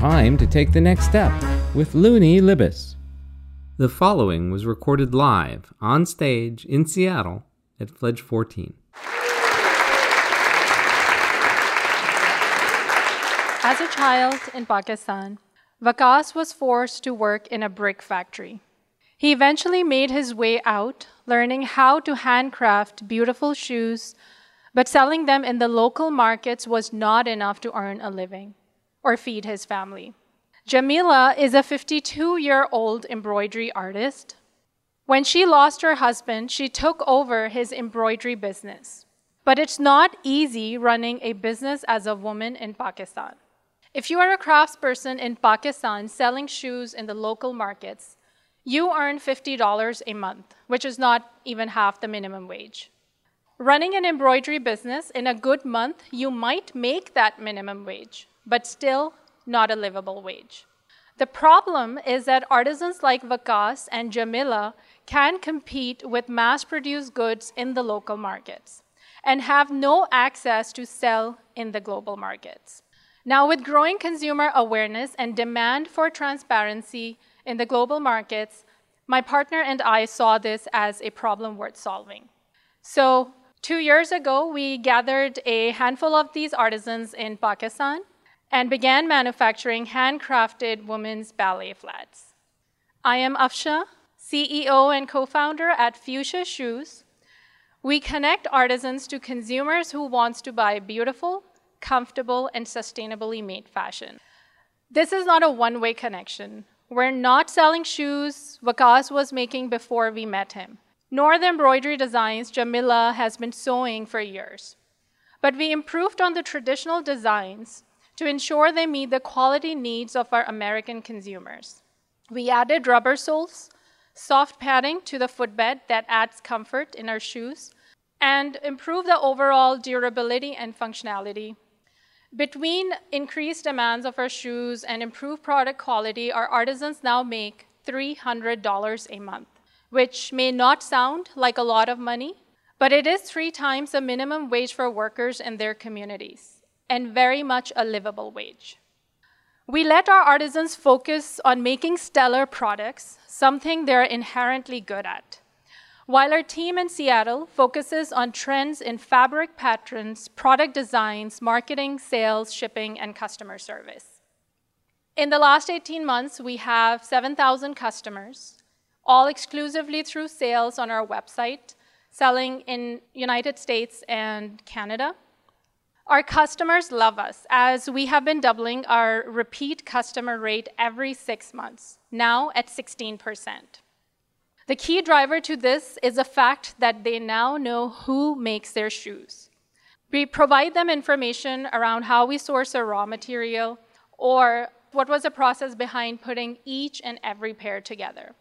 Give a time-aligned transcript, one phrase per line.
[0.00, 1.30] time to take the next step
[1.74, 2.96] with Luni Libes.
[3.76, 7.44] The following was recorded live on stage in Seattle
[7.78, 8.72] at Fledge 14.
[13.62, 15.38] As a child in Pakistan,
[15.82, 18.60] Vakas was forced to work in a brick factory.
[19.18, 24.14] He eventually made his way out, learning how to handcraft beautiful shoes,
[24.72, 28.54] but selling them in the local markets was not enough to earn a living
[29.02, 30.14] or feed his family.
[30.66, 34.36] Jamila is a 52 year old embroidery artist.
[35.06, 39.06] When she lost her husband, she took over his embroidery business.
[39.44, 43.34] But it's not easy running a business as a woman in Pakistan.
[43.92, 48.16] If you are a craftsperson in Pakistan selling shoes in the local markets,
[48.64, 52.92] you earn $50 a month, which is not even half the minimum wage.
[53.62, 58.66] Running an embroidery business in a good month, you might make that minimum wage, but
[58.66, 59.12] still
[59.44, 60.64] not a livable wage.
[61.18, 64.72] The problem is that artisans like Vakas and Jamila
[65.04, 68.82] can compete with mass produced goods in the local markets
[69.24, 72.82] and have no access to sell in the global markets.
[73.26, 78.64] Now, with growing consumer awareness and demand for transparency in the global markets,
[79.06, 82.30] my partner and I saw this as a problem worth solving.
[82.80, 88.00] So, two years ago, we gathered a handful of these artisans in Pakistan
[88.50, 92.34] and began manufacturing handcrafted women's ballet flats.
[93.04, 93.84] I am Afshan,
[94.18, 97.04] CEO and co founder at Fuchsia Shoes.
[97.82, 101.44] We connect artisans to consumers who wants to buy beautiful,
[101.80, 104.20] comfortable, and sustainably made fashion.
[104.90, 106.64] This is not a one way connection.
[106.90, 110.78] We're not selling shoes Vakas was making before we met him,
[111.10, 114.76] nor the embroidery designs Jamila has been sewing for years.
[115.42, 117.84] But we improved on the traditional designs
[118.16, 121.82] to ensure they meet the quality needs of our American consumers.
[122.30, 123.70] We added rubber soles,
[124.14, 127.74] soft padding to the footbed that adds comfort in our shoes,
[128.20, 131.56] and improve the overall durability and functionality.
[132.36, 139.06] Between increased demands of our shoes and improved product quality, our artisans now make $300
[139.10, 139.48] a month,
[139.90, 142.34] which may not sound like a lot of money,
[142.78, 147.42] but it is three times the minimum wage for workers in their communities and very
[147.42, 148.78] much a livable wage.
[149.66, 155.40] We let our artisans focus on making stellar products, something they're inherently good at,
[156.06, 162.52] while our team in Seattle focuses on trends in fabric patterns, product designs, marketing, sales,
[162.52, 164.20] shipping, and customer service.
[165.16, 168.59] In the last 18 months, we have 7,000 customers,
[169.10, 171.74] all exclusively through sales on our website,
[172.12, 175.16] selling in United States and Canada.
[176.06, 181.52] Our customers love us as we have been doubling our repeat customer rate every six
[181.52, 183.18] months, now at 16%.
[184.68, 188.90] The key driver to this is the fact that they now know who makes their
[188.90, 189.50] shoes.
[190.12, 193.76] We provide them information around how we source a raw material
[194.18, 198.36] or what was the process behind putting each and every pair together.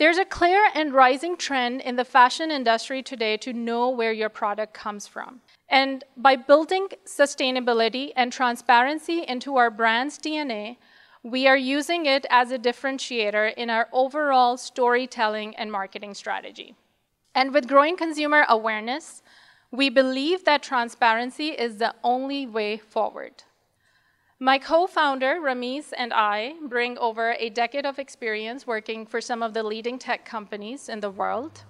[0.00, 4.30] There's a clear and rising trend in the fashion industry today to know where your
[4.30, 5.42] product comes from.
[5.68, 10.78] And by building sustainability and transparency into our brand's DNA,
[11.22, 16.74] we are using it as a differentiator in our overall storytelling and marketing strategy.
[17.34, 19.22] And with growing consumer awareness,
[19.70, 23.44] we believe that transparency is the only way forward.
[24.42, 29.42] My co founder, Ramiz, and I bring over a decade of experience working for some
[29.42, 31.64] of the leading tech companies in the world.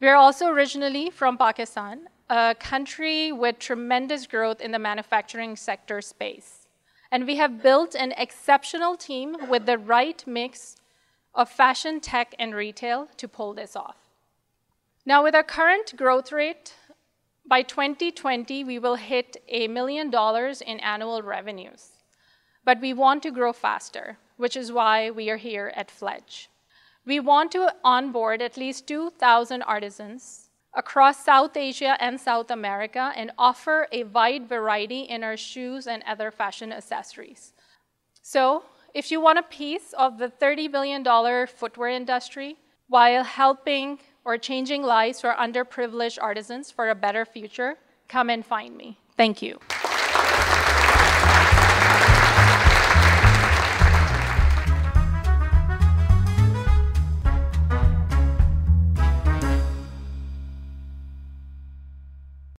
[0.00, 6.66] We're also originally from Pakistan, a country with tremendous growth in the manufacturing sector space.
[7.12, 10.76] And we have built an exceptional team with the right mix
[11.34, 13.98] of fashion, tech, and retail to pull this off.
[15.04, 16.72] Now, with our current growth rate,
[17.46, 21.97] by 2020, we will hit a million dollars in annual revenues.
[22.68, 26.50] But we want to grow faster, which is why we are here at Fledge.
[27.06, 33.30] We want to onboard at least 2,000 artisans across South Asia and South America and
[33.38, 37.54] offer a wide variety in our shoes and other fashion accessories.
[38.20, 44.36] So, if you want a piece of the $30 billion footwear industry while helping or
[44.36, 47.78] changing lives for underprivileged artisans for a better future,
[48.08, 48.98] come and find me.
[49.16, 49.58] Thank you.